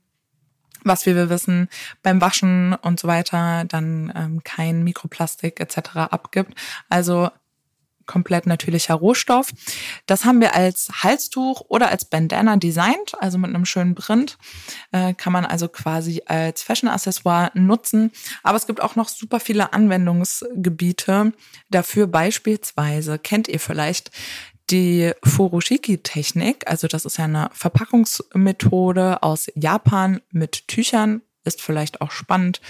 was 0.86 1.06
wie 1.06 1.16
wir 1.18 1.30
wissen 1.30 1.68
beim 2.02 2.22
Waschen 2.22 2.74
und 2.76 2.98
so 2.98 3.10
weiter 3.10 3.66
dann 3.66 4.14
ähm, 4.16 4.42
kein 4.46 4.86
Mikroplastik 4.86 5.60
etc. 5.60 5.98
abgibt. 5.98 6.54
Also 6.88 7.30
komplett 8.10 8.48
natürlicher 8.48 8.96
Rohstoff. 8.96 9.52
Das 10.08 10.26
haben 10.26 10.42
wir 10.42 10.56
als 10.56 10.90
Halstuch 11.04 11.62
oder 11.68 11.90
als 11.90 12.06
Bandana 12.06 12.58
designt, 12.58 13.14
also 13.20 13.38
mit 13.38 13.50
einem 13.50 13.66
schönen 13.66 13.94
Print. 13.94 14.40
Äh, 14.92 15.14
kann 15.14 15.32
man 15.32 15.46
also 15.46 15.68
quasi 15.68 16.24
als 16.26 16.64
Fashion-Accessoire 16.64 17.52
nutzen. 17.54 18.12
Aber 18.42 18.58
es 18.58 18.66
gibt 18.66 18.82
auch 18.82 18.96
noch 18.96 19.10
super 19.10 19.40
viele 19.40 19.74
Anwendungsgebiete 19.74 21.34
dafür. 21.70 22.08
Beispielsweise 22.08 23.20
kennt 23.20 23.48
ihr 23.48 23.60
vielleicht 23.60 24.10
die 24.72 25.12
Furoshiki-Technik, 25.24 26.70
also 26.70 26.88
das 26.88 27.06
ist 27.06 27.18
ja 27.18 27.26
eine 27.26 27.50
Verpackungsmethode 27.54 29.24
aus 29.24 29.48
Japan 29.56 30.22
mit 30.32 30.68
Tüchern, 30.68 31.22
ist 31.44 31.62
vielleicht 31.62 32.02
auch 32.02 32.12
spannend, 32.12 32.62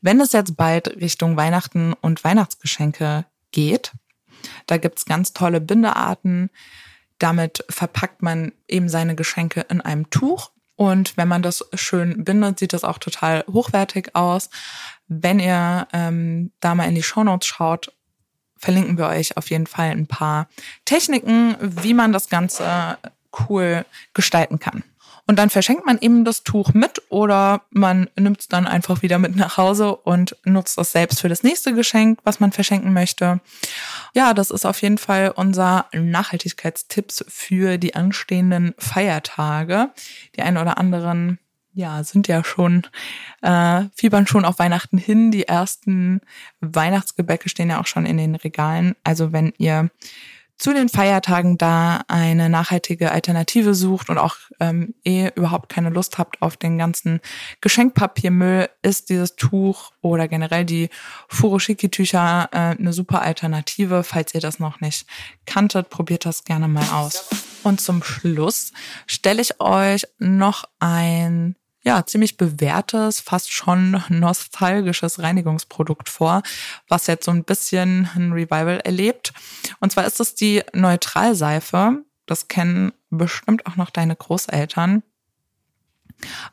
wenn 0.00 0.20
es 0.20 0.32
jetzt 0.32 0.56
bald 0.56 0.88
Richtung 1.00 1.36
Weihnachten 1.36 1.92
und 1.92 2.24
Weihnachtsgeschenke 2.24 3.26
geht. 3.52 3.92
Da 4.66 4.76
gibt's 4.76 5.04
ganz 5.04 5.32
tolle 5.32 5.60
Bindearten. 5.60 6.50
Damit 7.18 7.64
verpackt 7.68 8.22
man 8.22 8.52
eben 8.68 8.88
seine 8.88 9.14
Geschenke 9.14 9.62
in 9.68 9.80
einem 9.80 10.10
Tuch. 10.10 10.50
Und 10.76 11.16
wenn 11.16 11.28
man 11.28 11.42
das 11.42 11.64
schön 11.74 12.24
bindet, 12.24 12.58
sieht 12.58 12.72
das 12.72 12.84
auch 12.84 12.98
total 12.98 13.44
hochwertig 13.50 14.14
aus. 14.14 14.50
Wenn 15.06 15.38
ihr 15.38 15.86
ähm, 15.92 16.50
da 16.60 16.74
mal 16.74 16.88
in 16.88 16.94
die 16.94 17.02
Shownotes 17.02 17.46
schaut, 17.46 17.92
verlinken 18.56 18.98
wir 18.98 19.06
euch 19.06 19.36
auf 19.36 19.50
jeden 19.50 19.66
Fall 19.66 19.90
ein 19.90 20.06
paar 20.06 20.48
Techniken, 20.84 21.56
wie 21.60 21.94
man 21.94 22.12
das 22.12 22.28
Ganze 22.28 22.98
cool 23.48 23.84
gestalten 24.14 24.58
kann. 24.58 24.82
Und 25.26 25.38
dann 25.38 25.48
verschenkt 25.48 25.86
man 25.86 25.98
eben 25.98 26.24
das 26.24 26.42
Tuch 26.42 26.74
mit 26.74 27.00
oder 27.08 27.62
man 27.70 28.10
nimmt 28.16 28.40
es 28.40 28.48
dann 28.48 28.66
einfach 28.66 29.00
wieder 29.00 29.18
mit 29.18 29.36
nach 29.36 29.56
Hause 29.56 29.96
und 29.96 30.36
nutzt 30.44 30.78
es 30.78 30.92
selbst 30.92 31.20
für 31.20 31.30
das 31.30 31.42
nächste 31.42 31.72
Geschenk, 31.72 32.18
was 32.24 32.40
man 32.40 32.52
verschenken 32.52 32.92
möchte. 32.92 33.40
Ja, 34.14 34.34
das 34.34 34.50
ist 34.50 34.66
auf 34.66 34.82
jeden 34.82 34.98
Fall 34.98 35.32
unser 35.34 35.86
Nachhaltigkeitstipps 35.92 37.24
für 37.28 37.78
die 37.78 37.94
anstehenden 37.94 38.74
Feiertage. 38.78 39.90
Die 40.36 40.42
ein 40.42 40.58
oder 40.58 40.76
anderen 40.76 41.38
ja, 41.74 42.04
sind 42.04 42.28
ja 42.28 42.44
schon, 42.44 42.86
äh, 43.42 43.84
fiebern 43.94 44.26
schon 44.26 44.44
auf 44.44 44.58
Weihnachten 44.58 44.96
hin. 44.96 45.30
Die 45.30 45.48
ersten 45.48 46.20
Weihnachtsgebäcke 46.60 47.48
stehen 47.48 47.70
ja 47.70 47.80
auch 47.80 47.86
schon 47.86 48.06
in 48.06 48.16
den 48.16 48.36
Regalen. 48.36 48.94
Also 49.02 49.32
wenn 49.32 49.52
ihr 49.58 49.90
zu 50.64 50.72
den 50.72 50.88
Feiertagen 50.88 51.58
da 51.58 52.04
eine 52.08 52.48
nachhaltige 52.48 53.12
Alternative 53.12 53.74
sucht 53.74 54.08
und 54.08 54.16
auch 54.16 54.36
ähm, 54.60 54.94
eh 55.04 55.28
überhaupt 55.34 55.68
keine 55.68 55.90
Lust 55.90 56.16
habt 56.16 56.40
auf 56.40 56.56
den 56.56 56.78
ganzen 56.78 57.20
Geschenkpapiermüll, 57.60 58.70
ist 58.80 59.10
dieses 59.10 59.36
Tuch 59.36 59.92
oder 60.00 60.26
generell 60.26 60.64
die 60.64 60.88
Furoshiki-Tücher 61.28 62.48
äh, 62.50 62.56
eine 62.78 62.94
super 62.94 63.20
Alternative. 63.20 64.04
Falls 64.04 64.32
ihr 64.32 64.40
das 64.40 64.58
noch 64.58 64.80
nicht 64.80 65.06
kanntet, 65.44 65.90
probiert 65.90 66.24
das 66.24 66.44
gerne 66.44 66.66
mal 66.66 66.88
aus. 66.94 67.28
Und 67.62 67.82
zum 67.82 68.02
Schluss 68.02 68.72
stelle 69.06 69.42
ich 69.42 69.60
euch 69.60 70.06
noch 70.18 70.64
ein 70.78 71.56
ja, 71.84 72.04
ziemlich 72.06 72.36
bewährtes, 72.36 73.20
fast 73.20 73.52
schon 73.52 74.02
nostalgisches 74.08 75.20
Reinigungsprodukt 75.20 76.08
vor, 76.08 76.42
was 76.88 77.06
jetzt 77.06 77.26
so 77.26 77.30
ein 77.30 77.44
bisschen 77.44 78.08
ein 78.14 78.32
Revival 78.32 78.80
erlebt. 78.80 79.32
Und 79.80 79.92
zwar 79.92 80.06
ist 80.06 80.18
es 80.18 80.34
die 80.34 80.62
Neutralseife. 80.72 82.02
Das 82.26 82.48
kennen 82.48 82.92
bestimmt 83.10 83.66
auch 83.66 83.76
noch 83.76 83.90
deine 83.90 84.16
Großeltern. 84.16 85.02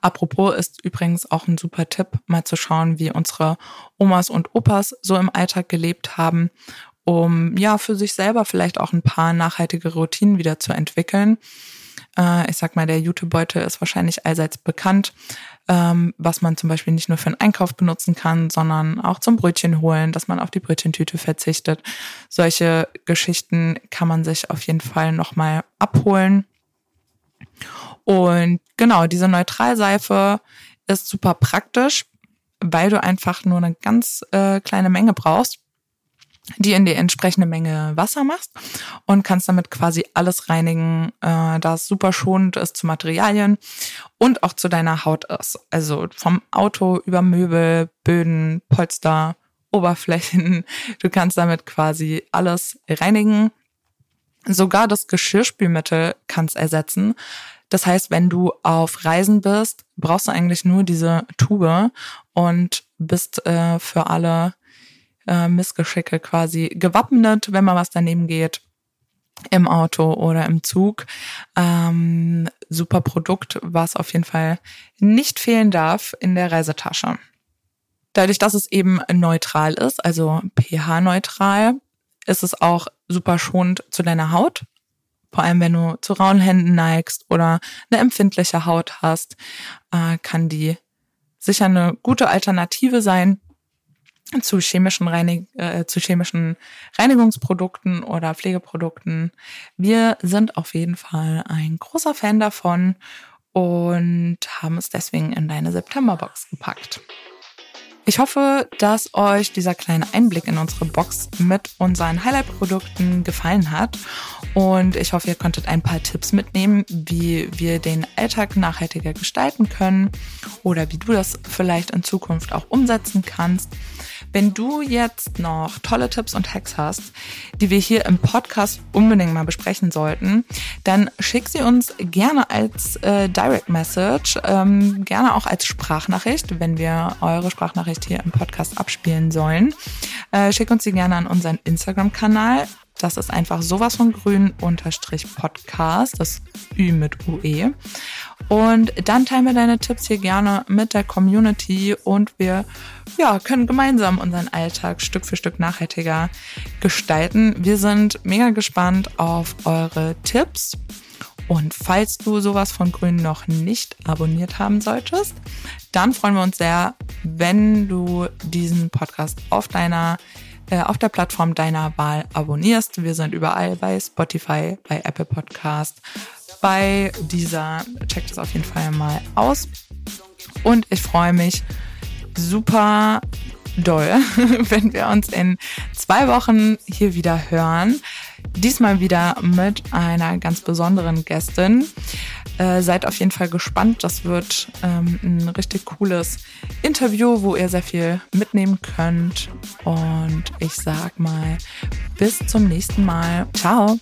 Apropos 0.02 0.56
ist 0.56 0.84
übrigens 0.84 1.30
auch 1.32 1.48
ein 1.48 1.58
super 1.58 1.88
Tipp, 1.88 2.08
mal 2.26 2.44
zu 2.44 2.58
schauen, 2.58 3.00
wie 3.00 3.12
unsere 3.12 3.58
Omas 3.98 4.30
und 4.30 4.54
Opas 4.54 4.96
so 5.02 5.16
im 5.16 5.30
Alltag 5.34 5.70
gelebt 5.70 6.18
haben, 6.18 6.50
um 7.06 7.56
ja 7.56 7.78
für 7.78 7.96
sich 7.96 8.14
selber 8.14 8.44
vielleicht 8.44 8.80
auch 8.80 8.92
ein 8.92 9.04
paar 9.04 9.32
nachhaltige 9.32 9.94
Routinen 9.94 10.38
wieder 10.38 10.60
zu 10.60 10.74
entwickeln. 10.74 11.38
Äh, 12.18 12.50
ich 12.50 12.58
sag 12.58 12.76
mal, 12.76 12.86
der 12.86 13.00
Jutebeutel 13.00 13.62
ist 13.62 13.82
wahrscheinlich 13.82 14.26
allseits 14.26 14.58
bekannt, 14.58 15.14
ähm, 15.68 16.14
was 16.18 16.42
man 16.42 16.58
zum 16.58 16.70
Beispiel 16.70 16.94
nicht 16.94 17.10
nur 17.10 17.18
für 17.18 17.28
einen 17.28 17.40
Einkauf 17.40 17.76
benutzen 17.76 18.16
kann, 18.16 18.50
sondern 18.50 19.00
auch 19.00 19.20
zum 19.20 19.38
Brötchen 19.38 19.82
holen, 19.82 20.12
dass 20.12 20.28
man 20.28 20.40
auf 20.40 20.52
die 20.52 20.60
Brötchentüte 20.60 21.18
verzichtet. 21.18 21.82
Solche 22.30 22.88
Geschichten 23.06 23.80
kann 23.90 24.08
man 24.08 24.24
sich 24.24 24.50
auf 24.50 24.62
jeden 24.64 24.82
Fall 24.82 25.12
nochmal 25.12 25.64
abholen. 25.80 26.46
Und 28.04 28.60
genau, 28.78 29.08
diese 29.08 29.28
Neutralseife 29.28 30.42
ist 30.88 31.08
super 31.08 31.34
praktisch, 31.36 32.06
weil 32.60 32.90
du 32.90 33.02
einfach 33.02 33.46
nur 33.46 33.58
eine 33.58 33.76
ganz 33.76 34.24
äh, 34.32 34.60
kleine 34.60 34.90
Menge 34.90 35.14
brauchst 35.14 35.60
die 36.58 36.74
in 36.74 36.86
die 36.86 36.94
entsprechende 36.94 37.48
Menge 37.48 37.94
Wasser 37.96 38.24
machst 38.24 38.52
und 39.06 39.24
kannst 39.24 39.48
damit 39.48 39.70
quasi 39.70 40.06
alles 40.14 40.50
reinigen, 40.50 41.12
äh, 41.22 41.60
das 41.60 41.88
super 41.88 42.14
schonend 42.14 42.58
ist 42.58 42.78
zu 42.78 42.88
Materialien 42.88 43.58
und 44.18 44.44
auch 44.44 44.54
zu 44.54 44.68
deiner 44.68 45.06
Haut 45.06 45.26
ist. 45.26 45.60
Also 45.70 46.08
vom 46.16 46.42
Auto 46.52 47.00
über 47.06 47.22
Möbel, 47.22 47.90
Böden, 48.04 48.62
Polster, 48.70 49.36
Oberflächen. 49.72 50.66
Du 51.00 51.10
kannst 51.10 51.38
damit 51.38 51.66
quasi 51.66 52.24
alles 52.32 52.80
reinigen. 52.90 53.52
Sogar 54.46 54.88
das 54.88 55.08
Geschirrspülmittel 55.08 56.16
kannst 56.28 56.56
ersetzen. 56.56 57.14
Das 57.70 57.86
heißt, 57.86 58.12
wenn 58.12 58.30
du 58.30 58.52
auf 58.64 59.06
Reisen 59.06 59.42
bist, 59.42 59.86
brauchst 59.96 60.28
du 60.28 60.32
eigentlich 60.32 60.66
nur 60.66 60.84
diese 60.84 61.26
Tube 61.38 61.92
und 62.34 62.84
bist 62.98 63.46
äh, 63.46 63.80
für 63.80 64.08
alle 64.08 64.56
äh, 65.28 65.48
Missgeschicke 65.48 66.20
quasi 66.20 66.70
gewappnet, 66.74 67.52
wenn 67.52 67.66
mal 67.66 67.76
was 67.76 67.90
daneben 67.90 68.28
geht 68.28 68.62
im 69.50 69.68
Auto 69.68 70.14
oder 70.14 70.46
im 70.46 70.64
Zug. 70.64 71.06
Ähm, 71.56 72.50
super 72.70 73.02
Produkt, 73.02 73.60
was 73.64 73.96
auf 73.96 74.14
jeden 74.14 74.26
Fall 74.26 74.60
nicht 75.00 75.40
fehlen 75.40 75.72
darf 75.72 76.14
in 76.20 76.36
der 76.36 76.52
Reisetasche. 76.52 77.18
Dadurch, 78.14 78.40
dass 78.40 78.54
es 78.54 78.72
eben 78.72 79.00
neutral 79.12 79.74
ist, 79.74 80.04
also 80.04 80.42
pH-neutral, 80.60 81.76
ist 82.26 82.44
es 82.44 82.62
auch 82.62 82.88
super 83.08 83.40
schonend 83.40 83.84
zu 83.90 84.04
deiner 84.04 84.32
Haut. 84.32 84.66
Vor 85.34 85.44
allem, 85.44 85.62
wenn 85.62 85.74
du 85.74 85.98
zu 86.02 86.14
rauen 86.14 86.40
Händen 86.40 86.76
neigst 86.76 87.26
oder 87.30 87.60
eine 87.90 88.02
empfindliche 88.02 88.66
Haut 88.66 89.02
hast, 89.02 89.38
äh, 89.92 90.18
kann 90.22 90.50
die 90.50 90.78
sicher 91.40 91.66
eine 91.66 91.98
gute 92.04 92.28
Alternative 92.28 93.02
sein 93.02 93.40
zu 94.40 94.60
chemischen, 94.60 95.08
Reinig 95.08 95.48
äh, 95.56 95.86
zu 95.86 96.00
chemischen 96.00 96.56
Reinigungsprodukten 96.98 98.04
oder 98.04 98.34
Pflegeprodukten. 98.34 99.32
Wir 99.78 100.18
sind 100.22 100.56
auf 100.58 100.74
jeden 100.74 100.96
Fall 100.96 101.44
ein 101.48 101.78
großer 101.78 102.14
Fan 102.14 102.40
davon 102.40 102.96
und 103.52 104.38
haben 104.62 104.78
es 104.78 104.90
deswegen 104.90 105.34
in 105.34 105.48
deine 105.48 105.72
Septemberbox 105.72 106.50
gepackt. 106.50 107.02
Ich 108.04 108.18
hoffe, 108.18 108.68
dass 108.80 109.14
euch 109.14 109.54
dieser 109.54 109.76
kleine 109.76 110.08
Einblick 110.12 110.48
in 110.48 110.58
unsere 110.58 110.86
Box 110.86 111.30
mit 111.38 111.70
unseren 111.78 112.24
Highlight-Produkten 112.26 113.24
gefallen 113.24 113.70
hat. 113.70 113.98
Und 114.56 114.96
ich 114.96 115.14
hoffe, 115.14 115.28
ihr 115.28 115.36
konntet 115.36 115.68
ein 115.68 115.84
paar 115.84 116.02
Tipps 116.02 116.32
mitnehmen, 116.34 116.84
wie 116.90 117.48
wir 117.56 117.80
den 117.80 118.08
Alltag 118.16 118.58
nachhaltiger 118.58 119.14
gestalten 119.14 119.70
können 119.70 120.12
oder 120.64 120.92
wie 120.92 120.98
du 120.98 121.14
das 121.14 121.40
vielleicht 121.48 121.92
in 121.92 122.04
Zukunft 122.04 122.54
auch 122.54 122.66
umsetzen 122.70 123.22
kannst. 123.24 123.70
Wenn 124.34 124.54
du 124.54 124.82
jetzt 124.82 125.40
noch 125.40 125.80
tolle 125.80 126.10
Tipps 126.10 126.34
und 126.34 126.54
Hacks 126.54 126.78
hast, 126.78 127.02
die 127.60 127.70
wir 127.70 127.80
hier 127.80 128.06
im 128.06 128.18
Podcast 128.18 128.82
unbedingt 128.94 129.34
mal 129.34 129.46
besprechen 129.46 129.92
sollten, 129.92 130.46
dann 130.84 131.10
schick 131.20 131.50
sie 131.50 131.62
uns 131.62 131.94
gerne 131.98 132.50
als 132.50 132.96
äh, 132.98 133.28
Direct 133.30 133.70
Message, 133.70 134.40
ähm, 134.44 135.04
gerne 135.06 135.36
auch 135.36 135.46
als 135.46 135.66
Sprachnachricht, 135.66 136.60
wenn 136.60 136.78
wir 136.78 137.16
eure 137.22 137.52
Sprachnachricht 137.52 138.06
hier 138.06 138.22
im 138.24 138.32
Podcast 138.32 138.78
abspielen 138.78 139.32
sollen. 139.32 139.74
Äh, 140.32 140.54
schick 140.54 140.72
uns 140.72 140.84
sie 140.84 140.94
gerne 140.94 141.16
an 141.16 141.28
unseren 141.28 141.60
Instagram-Kanal 141.64 142.68
das 143.02 143.18
ist 143.18 143.32
einfach 143.32 143.64
sowas 143.64 143.96
von 143.96 144.12
grün 144.12 144.54
unterstrich 144.62 145.26
Podcast, 145.36 146.20
das 146.20 146.42
Ü 146.78 146.92
mit 146.92 147.28
UE. 147.28 147.74
Und 148.52 148.92
dann 149.08 149.26
teilen 149.26 149.46
wir 149.46 149.54
deine 149.54 149.80
Tipps 149.80 150.08
hier 150.08 150.18
gerne 150.18 150.66
mit 150.68 150.94
der 150.94 151.06
Community 151.06 151.96
und 152.04 152.34
wir 152.38 152.66
ja, 153.18 153.40
können 153.40 153.66
gemeinsam 153.66 154.18
unseren 154.18 154.50
Alltag 154.50 155.02
Stück 155.02 155.26
für 155.26 155.38
Stück 155.38 155.58
nachhaltiger 155.58 156.30
gestalten. 156.82 157.56
Wir 157.60 157.78
sind 157.78 158.20
mega 158.26 158.50
gespannt 158.50 159.18
auf 159.18 159.56
eure 159.64 160.18
Tipps. 160.24 160.74
Und 161.48 161.74
falls 161.74 162.18
du 162.18 162.42
sowas 162.42 162.74
von 162.74 162.92
Grün 162.92 163.16
noch 163.16 163.48
nicht 163.48 163.96
abonniert 164.04 164.60
haben 164.60 164.82
solltest, 164.82 165.34
dann 165.94 166.12
freuen 166.12 166.36
wir 166.36 166.44
uns 166.44 166.58
sehr, 166.58 166.96
wenn 167.24 167.88
du 167.88 168.28
diesen 168.44 168.90
Podcast 168.90 169.40
auf 169.50 169.70
deiner 169.70 170.18
äh, 170.70 170.82
auf 170.82 170.98
der 170.98 171.10
Plattform 171.10 171.54
deiner 171.54 171.94
Wahl 171.98 172.26
abonnierst. 172.34 173.04
Wir 173.04 173.14
sind 173.14 173.34
überall 173.34 173.76
bei 173.76 174.00
Spotify, 174.00 174.78
bei 174.88 175.02
Apple 175.04 175.26
Podcast, 175.26 176.02
bei 176.62 177.12
dieser. 177.20 177.84
Check 178.08 178.28
das 178.28 178.38
auf 178.38 178.54
jeden 178.54 178.66
Fall 178.66 178.92
mal 178.92 179.22
aus. 179.36 179.68
Und 180.64 180.86
ich 180.90 181.02
freue 181.02 181.34
mich 181.34 181.64
super 182.38 183.22
doll, 183.78 184.08
wenn 184.70 184.94
wir 184.94 185.08
uns 185.08 185.30
in 185.30 185.58
zwei 185.94 186.28
Wochen 186.28 186.78
hier 186.86 187.16
wieder 187.16 187.50
hören. 187.50 188.00
Diesmal 188.56 189.00
wieder 189.00 189.36
mit 189.42 189.84
einer 189.92 190.38
ganz 190.38 190.62
besonderen 190.62 191.26
Gästin. 191.26 191.86
Äh, 192.58 192.82
seid 192.82 193.06
auf 193.06 193.16
jeden 193.16 193.32
Fall 193.32 193.50
gespannt. 193.50 194.04
Das 194.04 194.26
wird 194.26 194.68
ähm, 194.84 195.20
ein 195.24 195.50
richtig 195.50 195.86
cooles 195.86 196.38
Interview, 196.82 197.42
wo 197.42 197.56
ihr 197.56 197.70
sehr 197.70 197.84
viel 197.84 198.22
mitnehmen 198.36 198.80
könnt. 198.96 199.50
Und 199.84 200.44
ich 200.60 200.74
sag 200.74 201.20
mal, 201.20 201.58
bis 202.18 202.40
zum 202.48 202.68
nächsten 202.68 203.06
Mal. 203.06 203.48
Ciao. 203.54 204.00